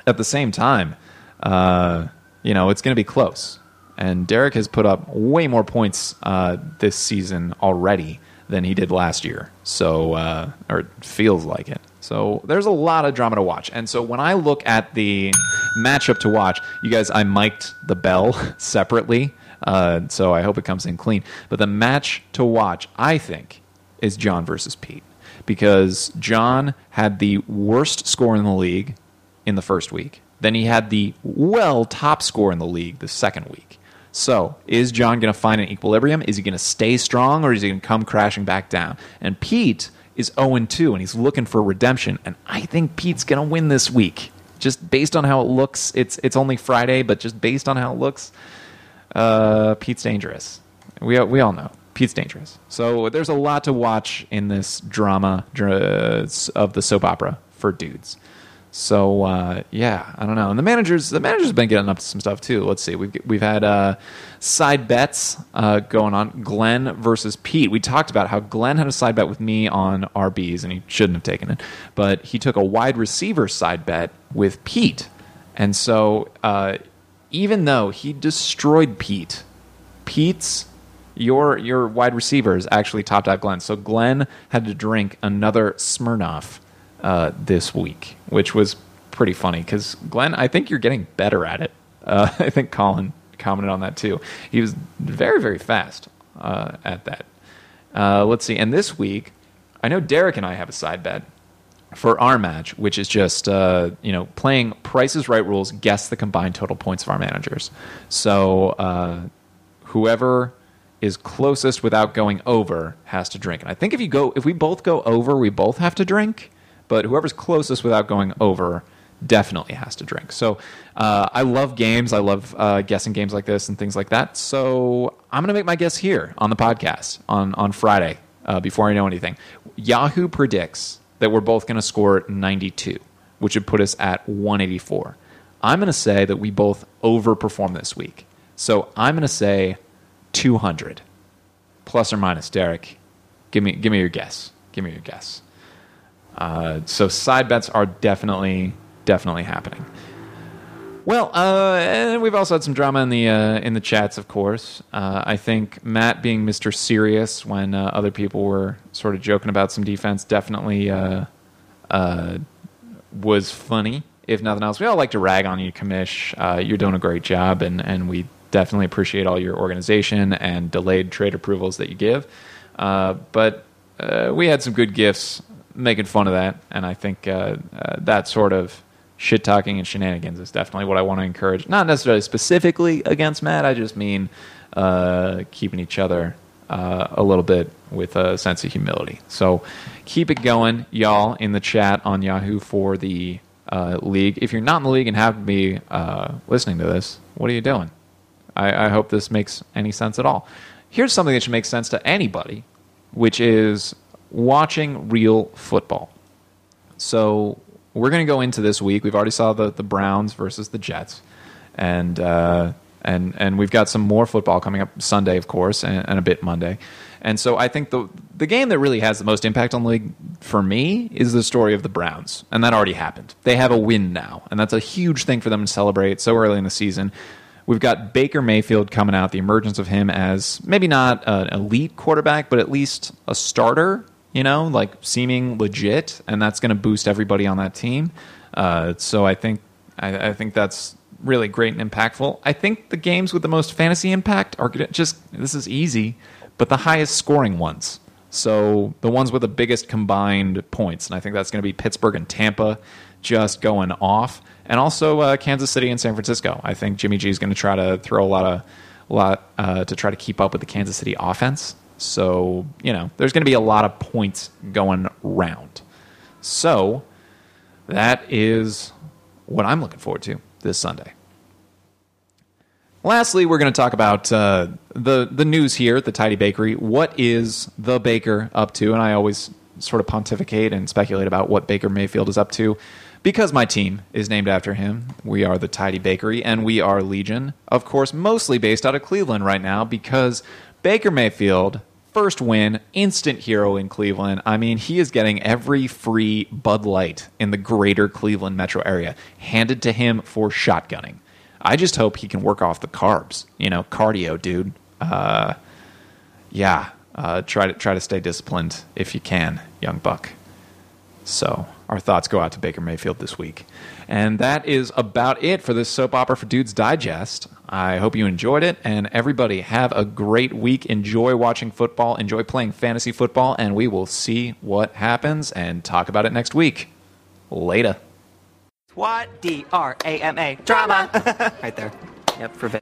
at 0.07 0.17
the 0.19 0.25
same 0.25 0.53
time, 0.53 0.95
uh, 1.43 2.07
you 2.43 2.55
know, 2.55 2.71
it's 2.71 2.81
going 2.81 2.93
to 2.93 3.01
be 3.01 3.05
close. 3.05 3.59
And 3.99 4.27
Derek 4.27 4.55
has 4.55 4.69
put 4.69 4.87
up 4.87 5.09
way 5.09 5.49
more 5.49 5.65
points 5.65 6.15
uh, 6.23 6.59
this 6.79 6.97
season 6.97 7.55
already 7.63 8.21
than 8.49 8.63
he 8.63 8.75
did 8.75 8.91
last 8.91 9.25
year. 9.25 9.51
So, 9.65 10.13
uh, 10.15 10.53
or 10.69 10.81
it 10.81 10.87
feels 11.05 11.45
like 11.45 11.69
it. 11.69 11.81
So 12.01 12.43
there's 12.45 12.67
a 12.67 12.71
lot 12.71 13.05
of 13.05 13.15
drama 13.15 13.37
to 13.37 13.43
watch. 13.43 13.71
And 13.73 13.89
so 13.89 14.01
when 14.03 14.21
I 14.21 14.35
look 14.35 14.65
at 14.67 14.95
the 14.95 15.33
matchup 15.77 16.19
to 16.21 16.29
watch, 16.29 16.61
you 16.83 16.91
guys, 16.91 17.11
I 17.11 17.25
mic'd 17.25 17.75
the 17.87 17.97
bell 17.97 18.33
separately. 18.59 19.33
Uh, 19.63 20.03
so 20.09 20.35
I 20.35 20.43
hope 20.43 20.59
it 20.59 20.65
comes 20.65 20.87
in 20.87 20.97
clean. 20.97 21.25
But 21.49 21.59
the 21.59 21.67
match 21.67 22.23
to 22.33 22.45
watch, 22.45 22.89
I 22.97 23.19
think, 23.19 23.63
is 24.03 24.17
John 24.17 24.45
versus 24.45 24.77
Pete. 24.77 25.03
Because 25.47 26.13
John 26.19 26.75
had 26.91 27.19
the 27.19 27.39
worst 27.39 28.07
score 28.07 28.37
in 28.37 28.45
the 28.45 28.55
league 28.55 28.97
in 29.45 29.55
the 29.55 29.63
first 29.63 29.93
week. 29.93 30.21
Then 30.41 30.55
he 30.55 30.65
had 30.65 30.91
the 30.91 31.15
well 31.23 31.85
top 31.85 32.23
score 32.23 32.53
in 32.53 32.59
the 32.59 32.67
league 32.67 32.99
the 32.99 33.09
second 33.09 33.47
week. 33.47 33.79
So, 34.13 34.57
is 34.67 34.93
John 34.93 35.21
going 35.21 35.33
to 35.33 35.39
find 35.39 35.61
an 35.61 35.69
equilibrium? 35.69 36.23
Is 36.27 36.37
he 36.37 36.43
going 36.43 36.53
to 36.53 36.59
stay 36.59 36.97
strong 36.97 37.45
or 37.45 37.53
is 37.53 37.63
he 37.63 37.69
going 37.69 37.81
to 37.81 37.87
come 37.87 38.03
crashing 38.03 38.45
back 38.45 38.71
down? 38.71 38.97
And 39.21 39.39
Pete 39.39 39.91
is 40.17 40.33
0 40.41 40.59
2 40.59 40.93
and 40.95 41.01
he's 41.03 41.15
looking 41.15 41.45
for 41.45 41.63
redemption. 41.63 42.19
And 42.25 42.35
I 42.47 42.63
think 42.63 42.97
Pete's 42.97 43.25
going 43.25 43.47
to 43.47 43.51
win 43.51 43.69
this 43.69 43.91
week. 43.91 44.31
Just 44.59 44.91
based 44.91 45.17
on 45.17 45.25
how 45.25 45.41
it 45.41 45.49
looks, 45.49 45.93
it's 45.95 46.19
it's 46.23 46.37
only 46.37 46.57
Friday, 46.57 47.03
but 47.03 47.21
just 47.21 47.41
based 47.41 47.69
on 47.69 47.77
how 47.77 47.93
it 47.93 47.99
looks, 47.99 48.33
uh, 49.15 49.75
Pete's 49.77 50.03
dangerous. 50.03 50.61
We 51.01 51.19
we 51.21 51.41
all 51.41 51.53
know 51.53 51.71
Pete's 51.95 52.15
dangerous. 52.15 52.59
So 52.69 53.09
there's 53.09 53.29
a 53.29 53.35
lot 53.35 53.65
to 53.65 53.73
watch 53.73 54.27
in 54.31 54.49
this 54.49 54.81
drama 54.81 55.45
of 56.55 56.73
the 56.73 56.83
soap 56.83 57.05
opera 57.05 57.39
for 57.51 57.73
dudes. 57.73 58.17
So 58.77 59.23
uh, 59.23 59.63
yeah, 59.71 60.15
I 60.19 60.27
don't 60.27 60.35
know. 60.35 60.51
And 60.51 60.59
the 60.59 60.63
managers, 60.63 61.09
the 61.09 61.19
managers 61.19 61.47
have 61.47 61.57
been 61.57 61.71
getting 61.71 61.89
up 61.89 61.99
to 61.99 62.05
some 62.05 62.21
stuff 62.21 62.43
too. 62.43 62.63
Let's 62.63 62.83
see, 62.83 62.95
we've 62.95 63.17
we've 63.25 63.41
had 63.41 63.65
uh, 63.65 63.97
side 64.39 64.87
bets 64.87 65.39
uh, 65.55 65.81
going 65.81 66.13
on. 66.13 66.43
Glenn 66.43 66.93
versus 67.01 67.37
Pete. 67.37 67.71
We 67.71 67.81
talked 67.81 68.11
about 68.11 68.29
how 68.29 68.39
Glenn 68.39 68.77
had 68.77 68.87
a 68.87 68.93
side 68.93 69.15
bet 69.15 69.31
with 69.31 69.41
me 69.41 69.67
on 69.67 70.03
RBs, 70.15 70.63
and 70.63 70.75
he 70.75 70.83
shouldn't 70.89 71.17
have 71.17 71.23
taken 71.23 71.51
it, 71.51 71.63
but 71.95 72.23
he 72.23 72.39
took 72.39 72.55
a 72.55 72.63
wide 72.63 72.99
receiver 72.99 73.49
side 73.49 73.87
bet 73.87 74.11
with 74.35 74.63
Pete, 74.65 75.09
and 75.57 75.75
so 75.75 76.29
uh, 76.43 76.77
even 77.31 77.65
though 77.65 77.89
he 77.89 78.13
destroyed 78.13 78.99
Pete, 78.99 79.43
Pete's 80.05 80.67
your 81.15 81.57
your 81.57 81.89
wide 81.89 82.15
receivers 82.15 82.69
actually 82.71 83.05
topped 83.05 83.27
out 83.27 83.41
Glenn. 83.41 83.61
So 83.61 83.75
Glenn 83.75 84.27
had 84.51 84.67
to 84.67 84.75
drink 84.75 85.17
another 85.23 85.73
Smirnoff 85.79 86.59
uh, 87.07 87.31
this 87.39 87.73
week, 87.73 88.17
which 88.31 88.53
was 88.53 88.75
pretty 89.13 89.33
funny 89.33 89.61
because 89.61 89.95
Glenn, 90.11 90.35
I 90.35 90.49
think 90.49 90.69
you're 90.69 90.81
getting 90.81 91.07
better 91.17 91.47
at 91.47 91.61
it. 91.61 91.71
Uh, 92.05 92.29
I 92.41 92.51
think 92.51 92.73
Colin 92.73 93.13
commented 93.39 93.71
on 93.71 93.79
that 93.81 93.97
too. 93.97 94.21
He 94.51 94.61
was 94.61 94.75
very, 94.99 95.41
very 95.41 95.59
fast 95.59 96.09
uh, 96.37 96.73
at 96.85 97.05
that. 97.05 97.25
Uh, 97.95 98.25
let's 98.25 98.45
see. 98.45 98.57
And 98.57 98.73
this 98.73 98.99
week, 98.99 99.33
I 99.85 99.89
know 99.89 100.01
Derek 100.01 100.37
and 100.37 100.45
I 100.45 100.55
have 100.55 100.69
a 100.69 100.73
side 100.73 101.05
bet 101.05 101.23
for 101.95 102.21
our 102.21 102.41
match, 102.41 102.77
which 102.77 102.99
is 102.99 103.07
just 103.07 103.49
uh, 103.49 103.91
you 104.03 104.11
know 104.11 104.27
playing 104.35 104.73
Prices 104.83 105.29
Right 105.29 105.47
rules, 105.47 105.71
guess 105.71 106.09
the 106.09 106.17
combined 106.17 106.57
total 106.57 106.75
points 106.75 107.05
of 107.05 107.11
our 107.11 107.21
managers. 107.21 107.71
So 108.09 108.71
uh, 108.71 109.21
whoever 109.85 110.53
is 111.01 111.17
closest 111.17 111.85
without 111.85 112.15
going 112.15 112.43
over 112.47 112.97
has 113.05 113.29
to 113.29 113.39
drink. 113.39 113.63
And 113.63 113.71
I 113.71 113.75
think 113.75 113.95
if 113.95 114.01
you 114.01 114.09
go, 114.09 114.33
if 114.35 114.45
we 114.45 114.53
both 114.53 114.83
go 114.83 115.03
over, 115.03 115.37
we 115.37 115.51
both 115.51 115.79
have 115.79 115.95
to 115.95 116.05
drink 116.05 116.51
but 116.89 117.05
whoever's 117.05 117.33
closest 117.33 117.85
without 117.85 118.07
going 118.07 118.33
over 118.41 118.85
definitely 119.25 119.75
has 119.75 119.97
to 119.97 120.05
drink. 120.05 120.33
So 120.33 120.59
uh, 120.97 121.29
I 121.33 121.43
love 121.43 121.75
games. 121.77 122.13
I 122.13 122.19
love 122.19 122.55
uh, 122.59 122.83
guessing 122.83 123.13
games 123.13 123.33
like 123.33 123.47
this 123.47 123.69
and 123.69 123.79
things 123.79 123.97
like 123.97 124.11
that. 124.11 124.37
So 124.37 125.15
I'm 125.33 125.43
going 125.43 125.49
to 125.49 125.55
make 125.55 125.65
my 125.65 125.77
guess 125.77 125.97
here 125.97 126.35
on 126.39 126.51
the 126.51 126.57
podcast 126.57 127.21
on, 127.29 127.55
on 127.55 127.73
Friday 127.73 128.19
uh, 128.45 128.61
before 128.61 128.89
I 128.89 128.95
know 128.95 129.07
anything. 129.07 129.37
Yahoo 129.77 130.29
predicts 130.29 131.01
that 131.19 131.31
we're 131.31 131.41
both 131.41 131.67
going 131.67 131.77
to 131.77 131.83
score 131.83 132.25
92, 132.29 132.99
which 133.39 133.55
would 133.55 133.67
put 133.67 133.81
us 133.81 133.97
at 133.99 134.29
184. 134.29 135.17
I'm 135.63 135.81
going 135.81 135.87
to 135.87 135.93
say 135.93 136.25
that 136.25 136.37
we 136.37 136.51
both 136.51 136.85
overperform 137.03 137.75
this 137.75 137.97
week. 137.97 138.27
So 138.55 138.89
I'm 138.97 139.15
going 139.15 139.23
to 139.23 139.29
say 139.29 139.77
200 140.33 141.01
plus 141.85 142.13
or 142.13 142.17
minus. 142.19 142.51
Derek, 142.51 142.99
give 143.51 143.63
me 143.63 143.73
give 143.73 143.91
me 143.91 143.99
your 143.99 144.09
guess. 144.09 144.53
Give 144.73 144.85
me 144.85 144.91
your 144.93 145.01
guess. 145.01 145.43
Uh, 146.37 146.81
so 146.85 147.09
side 147.09 147.49
bets 147.49 147.69
are 147.71 147.87
definitely 147.87 148.75
definitely 149.05 149.45
happening. 149.45 149.85
Well, 151.07 151.31
uh, 151.33 151.77
and 151.77 152.21
we've 152.21 152.35
also 152.35 152.57
had 152.57 152.65
some 152.65 152.75
drama 152.75 153.01
in 153.01 153.11
the 153.11 153.29
uh, 153.29 153.61
in 153.61 153.75
the 153.75 153.81
chats, 153.81 154.19
of 154.19 154.27
course. 154.29 154.83
Uh, 154.93 155.23
I 155.25 155.37
think 155.37 155.85
Matt 155.85 156.21
being 156.21 156.45
Mr. 156.45 156.75
Serious 156.75 157.47
when 157.47 157.75
uh, 157.75 157.85
other 157.95 158.11
people 158.11 158.43
were 158.43 158.77
sort 158.93 159.15
of 159.15 159.21
joking 159.21 159.49
about 159.49 159.71
some 159.71 159.85
defense 159.85 160.25
definitely 160.25 160.91
uh, 160.91 161.27
was 163.13 163.53
funny. 163.53 164.03
If 164.27 164.43
nothing 164.43 164.65
else, 164.65 164.81
we 164.81 164.87
all 164.87 164.97
like 164.97 165.13
to 165.13 165.21
rag 165.21 165.47
on 165.47 165.61
you, 165.61 165.71
Kamish. 165.71 166.35
you're 166.67 166.77
doing 166.77 166.95
a 166.95 166.99
great 166.99 167.23
job, 167.23 167.63
and 167.63 167.81
and 167.81 168.09
we 168.09 168.27
definitely 168.51 168.87
appreciate 168.87 169.29
all 169.29 169.39
your 169.39 169.57
organization 169.57 170.33
and 170.33 170.73
delayed 170.73 171.13
trade 171.13 171.35
approvals 171.35 171.77
that 171.77 171.89
you 171.89 171.95
give. 171.95 172.27
but 172.77 173.65
we 174.35 174.49
had 174.49 174.61
some 174.61 174.73
good 174.73 174.93
gifts 174.93 175.41
making 175.77 176.07
fun 176.07 176.27
of 176.27 176.33
that, 176.33 176.57
and 176.71 176.85
I 176.87 176.95
think 176.95 177.29
uh, 177.29 177.57
uh, 177.73 177.97
that 177.99 178.29
sort 178.29 178.53
of 178.53 178.83
shit 179.17 179.45
talking 179.45 179.79
and 179.79 179.87
shenanigans 179.87 180.41
is 180.41 180.51
definitely 180.51 180.85
what 180.85 180.99
I 180.99 181.03
want 181.03 181.21
to 181.21 181.25
encourage. 181.25 181.69
Not 181.69 181.87
necessarily 181.87 182.21
specifically 182.21 183.03
against 183.05 183.43
Matt. 183.43 183.65
I 183.65 183.75
just 183.75 183.97
mean 183.97 184.29
uh, 184.75 185.45
keeping 185.51 185.81
each 185.81 185.99
other 185.99 186.37
uh, 186.69 187.09
a 187.13 187.23
little 187.23 187.43
bit 187.45 187.71
with 187.91 188.17
a 188.17 188.37
sense 188.37 188.65
of 188.65 188.73
humility. 188.73 189.21
So 189.29 189.63
keep 190.05 190.31
it 190.31 190.43
going, 190.43 190.87
y'all, 190.91 191.35
in 191.35 191.53
the 191.53 191.61
chat 191.61 192.01
on 192.05 192.23
Yahoo 192.23 192.59
for 192.59 192.97
the 192.97 193.41
uh, 193.71 193.99
league. 194.03 194.39
If 194.43 194.53
you're 194.53 194.63
not 194.63 194.79
in 194.79 194.83
the 194.85 194.91
league 194.91 195.09
and 195.09 195.17
have 195.17 195.35
to 195.35 195.41
be 195.41 195.81
uh, 195.91 196.35
listening 196.49 196.79
to 196.79 196.85
this, 196.85 197.19
what 197.35 197.51
are 197.51 197.55
you 197.55 197.61
doing? 197.61 197.91
I, 198.55 198.87
I 198.87 198.89
hope 198.89 199.11
this 199.11 199.31
makes 199.31 199.63
any 199.75 199.93
sense 199.93 200.19
at 200.19 200.27
all. 200.27 200.49
Here's 200.89 201.13
something 201.13 201.35
that 201.35 201.43
should 201.43 201.53
make 201.53 201.65
sense 201.65 201.89
to 201.91 202.07
anybody, 202.07 202.65
which 203.13 203.41
is 203.41 203.95
watching 204.31 205.09
real 205.09 205.47
football. 205.55 206.11
So 206.99 207.61
we're 207.95 208.11
going 208.11 208.27
to 208.27 208.31
go 208.31 208.41
into 208.41 208.61
this 208.61 208.81
week. 208.81 209.05
We've 209.05 209.15
already 209.15 209.31
saw 209.31 209.53
the, 209.53 209.71
the 209.71 209.83
Browns 209.83 210.35
versus 210.35 210.69
the 210.69 210.79
Jets, 210.79 211.23
and 211.75 212.19
uh, 212.21 212.73
and 213.03 213.35
and 213.39 213.59
we've 213.59 213.71
got 213.71 213.89
some 213.89 214.03
more 214.03 214.27
football 214.27 214.61
coming 214.61 214.81
up 214.81 215.01
Sunday, 215.01 215.37
of 215.37 215.47
course, 215.47 215.85
and, 215.85 216.09
and 216.09 216.19
a 216.19 216.23
bit 216.23 216.43
Monday. 216.43 216.79
And 217.23 217.41
so 217.41 217.57
I 217.57 217.69
think 217.69 217.91
the 217.91 218.09
the 218.37 218.47
game 218.47 218.69
that 218.69 218.79
really 218.79 219.01
has 219.01 219.19
the 219.19 219.25
most 219.25 219.45
impact 219.45 219.75
on 219.75 219.83
the 219.83 219.89
league 219.89 220.13
for 220.41 220.63
me 220.63 221.09
is 221.13 221.33
the 221.33 221.43
story 221.43 221.75
of 221.75 221.83
the 221.83 221.89
Browns, 221.89 222.45
and 222.51 222.63
that 222.65 222.75
already 222.75 222.93
happened. 222.93 223.35
They 223.45 223.57
have 223.57 223.71
a 223.71 223.79
win 223.79 224.13
now, 224.13 224.43
and 224.51 224.61
that's 224.61 224.73
a 224.73 224.79
huge 224.79 225.25
thing 225.25 225.41
for 225.41 225.51
them 225.51 225.65
to 225.65 225.73
celebrate 225.73 226.21
so 226.21 226.37
early 226.37 226.59
in 226.59 226.65
the 226.65 226.71
season. 226.71 227.13
We've 227.67 227.81
got 227.81 228.15
Baker 228.15 228.41
Mayfield 228.41 228.93
coming 228.93 229.15
out, 229.17 229.33
the 229.33 229.39
emergence 229.39 229.81
of 229.81 229.89
him 229.89 230.09
as 230.09 230.65
maybe 230.65 230.87
not 230.87 231.25
an 231.27 231.49
elite 231.49 231.97
quarterback, 231.97 232.49
but 232.49 232.61
at 232.61 232.71
least 232.71 233.13
a 233.27 233.35
starter, 233.35 234.07
you 234.37 234.43
know, 234.43 234.67
like 234.67 234.93
seeming 235.01 235.57
legit, 235.57 236.21
and 236.27 236.43
that's 236.43 236.61
going 236.61 236.69
to 236.69 236.75
boost 236.75 237.09
everybody 237.09 237.47
on 237.47 237.57
that 237.57 237.75
team. 237.75 238.13
Uh, 238.53 238.93
so 238.99 239.25
I 239.25 239.35
think 239.35 239.63
I, 239.99 240.29
I, 240.29 240.33
think 240.35 240.53
that's 240.53 240.95
really 241.21 241.49
great 241.49 241.75
and 241.75 241.91
impactful. 241.91 242.41
I 242.43 242.53
think 242.53 242.91
the 242.91 242.99
games 242.99 243.33
with 243.33 243.41
the 243.41 243.49
most 243.49 243.73
fantasy 243.73 244.13
impact 244.13 244.55
are 244.59 244.69
just 244.69 245.33
this 245.33 245.55
is 245.55 245.67
easy, 245.67 246.19
but 246.59 246.69
the 246.69 246.77
highest 246.77 247.17
scoring 247.17 247.59
ones. 247.59 247.99
So 248.29 248.93
the 249.01 249.11
ones 249.11 249.33
with 249.33 249.41
the 249.41 249.49
biggest 249.49 249.89
combined 249.89 250.71
points, 250.71 251.07
and 251.07 251.17
I 251.17 251.21
think 251.21 251.35
that's 251.35 251.51
going 251.51 251.61
to 251.61 251.67
be 251.67 251.73
Pittsburgh 251.73 252.15
and 252.15 252.29
Tampa, 252.29 252.79
just 253.23 253.63
going 253.63 253.91
off 253.93 254.43
and 254.67 254.79
also 254.79 255.21
uh, 255.21 255.37
Kansas 255.39 255.71
City 255.71 255.89
and 255.89 255.99
San 255.99 256.15
Francisco. 256.15 256.61
I 256.63 256.75
think 256.75 256.99
Jimmy 256.99 257.17
G 257.17 257.31
is 257.31 257.39
going 257.39 257.49
to 257.49 257.57
try 257.57 257.75
to 257.75 257.97
throw 257.97 258.23
a 258.23 258.29
lot 258.29 258.45
of 258.45 258.63
a 259.09 259.15
lot 259.15 259.51
uh, 259.57 259.85
to 259.87 259.97
try 259.97 260.11
to 260.11 260.17
keep 260.17 260.43
up 260.43 260.53
with 260.53 260.61
the 260.61 260.67
Kansas 260.67 260.97
City 260.97 261.17
offense. 261.19 261.75
So 261.99 262.67
you 262.83 262.93
know, 262.93 263.11
there's 263.17 263.33
going 263.33 263.43
to 263.43 263.47
be 263.51 263.55
a 263.55 263.61
lot 263.61 263.85
of 263.85 263.99
points 263.99 264.51
going 264.73 265.09
round. 265.23 265.83
So 266.41 267.05
that 267.87 268.25
is 268.33 268.93
what 269.47 269.67
I'm 269.67 269.81
looking 269.81 269.99
forward 269.99 270.23
to 270.23 270.41
this 270.61 270.79
Sunday. 270.79 271.13
Lastly, 273.03 273.47
we're 273.47 273.59
going 273.59 273.73
to 273.73 273.77
talk 273.77 273.93
about 273.93 274.33
uh, 274.33 274.69
the 274.95 275.29
the 275.31 275.45
news 275.45 275.75
here 275.77 275.97
at 275.97 276.05
the 276.05 276.13
Tidy 276.13 276.35
Bakery. 276.35 276.75
What 276.75 277.19
is 277.19 277.71
the 277.79 278.01
baker 278.01 278.51
up 278.53 278.75
to? 278.75 278.93
And 278.93 279.01
I 279.01 279.13
always 279.13 279.51
sort 279.79 280.01
of 280.01 280.07
pontificate 280.07 280.73
and 280.73 280.89
speculate 280.89 281.27
about 281.27 281.49
what 281.49 281.69
Baker 281.69 281.89
Mayfield 281.89 282.29
is 282.29 282.39
up 282.39 282.51
to 282.53 282.77
because 283.23 283.53
my 283.53 283.65
team 283.65 284.03
is 284.13 284.31
named 284.31 284.49
after 284.49 284.75
him. 284.75 285.09
We 285.25 285.45
are 285.45 285.59
the 285.59 285.69
Tidy 285.69 285.99
Bakery 285.99 286.45
and 286.45 286.65
we 286.65 286.81
are 286.81 287.03
Legion. 287.03 287.55
Of 287.69 287.85
course, 287.85 288.13
mostly 288.13 288.59
based 288.59 288.87
out 288.87 288.95
of 288.95 289.03
Cleveland 289.03 289.45
right 289.45 289.61
now 289.61 289.85
because 289.85 290.43
Baker 290.87 291.11
Mayfield, 291.11 291.81
first 292.13 292.41
win, 292.41 292.79
instant 292.93 293.41
hero 293.41 293.75
in 293.75 293.89
Cleveland. 293.89 294.41
I 294.47 294.57
mean, 294.57 294.79
he 294.79 295.01
is 295.01 295.11
getting 295.11 295.43
every 295.43 295.89
free 295.89 296.45
Bud 296.53 296.87
Light 296.87 297.27
in 297.41 297.51
the 297.51 297.57
greater 297.57 298.09
Cleveland 298.09 298.57
metro 298.57 298.83
area 298.83 299.17
handed 299.39 299.83
to 299.83 299.91
him 299.91 300.23
for 300.23 300.49
shotgunning. 300.49 301.17
I 301.61 301.75
just 301.75 301.97
hope 301.97 302.19
he 302.19 302.29
can 302.29 302.41
work 302.41 302.63
off 302.63 302.79
the 302.79 302.87
carbs. 302.87 303.47
You 303.59 303.69
know, 303.69 303.83
cardio, 303.83 304.41
dude. 304.41 304.75
Uh, 305.01 305.55
yeah, 306.53 306.91
uh, 307.17 307.43
try 307.43 307.67
to 307.67 307.73
try 307.73 307.95
to 307.95 308.01
stay 308.01 308.21
disciplined 308.21 308.85
if 308.95 309.13
you 309.13 309.21
can, 309.21 309.61
young 309.83 309.99
buck. 309.99 310.31
So 311.25 311.67
our 311.89 312.01
thoughts 312.01 312.29
go 312.29 312.41
out 312.41 312.53
to 312.53 312.59
Baker 312.59 312.81
Mayfield 312.81 313.19
this 313.19 313.39
week. 313.39 313.65
And 314.09 314.39
that 314.39 314.67
is 314.67 314.93
about 314.97 315.43
it 315.43 315.63
for 315.63 315.73
this 315.73 315.89
Soap 315.89 316.15
Opera 316.15 316.37
for 316.37 316.47
Dudes 316.47 316.73
Digest. 316.73 317.49
I 317.69 317.99
hope 317.99 318.17
you 318.17 318.27
enjoyed 318.27 318.63
it. 318.63 318.79
And 318.85 319.09
everybody, 319.13 319.61
have 319.61 319.93
a 319.93 320.05
great 320.05 320.53
week. 320.53 320.87
Enjoy 320.87 321.37
watching 321.37 321.71
football, 321.71 322.17
enjoy 322.17 322.43
playing 322.43 322.73
fantasy 322.73 323.13
football, 323.13 323.57
and 323.59 323.75
we 323.75 323.87
will 323.89 324.07
see 324.07 324.55
what 324.61 324.95
happens 324.95 325.53
and 325.53 325.85
talk 325.85 326.09
about 326.09 326.27
it 326.27 326.33
next 326.33 326.55
week. 326.55 326.89
Later. 327.51 327.97
What? 328.95 329.41
D 329.41 329.67
R 329.73 329.97
A 330.05 330.21
M 330.21 330.39
A. 330.39 330.57
Drama. 330.65 331.11
right 331.63 331.77
there. 331.77 331.93
Yep, 332.39 332.57
for 332.57 332.69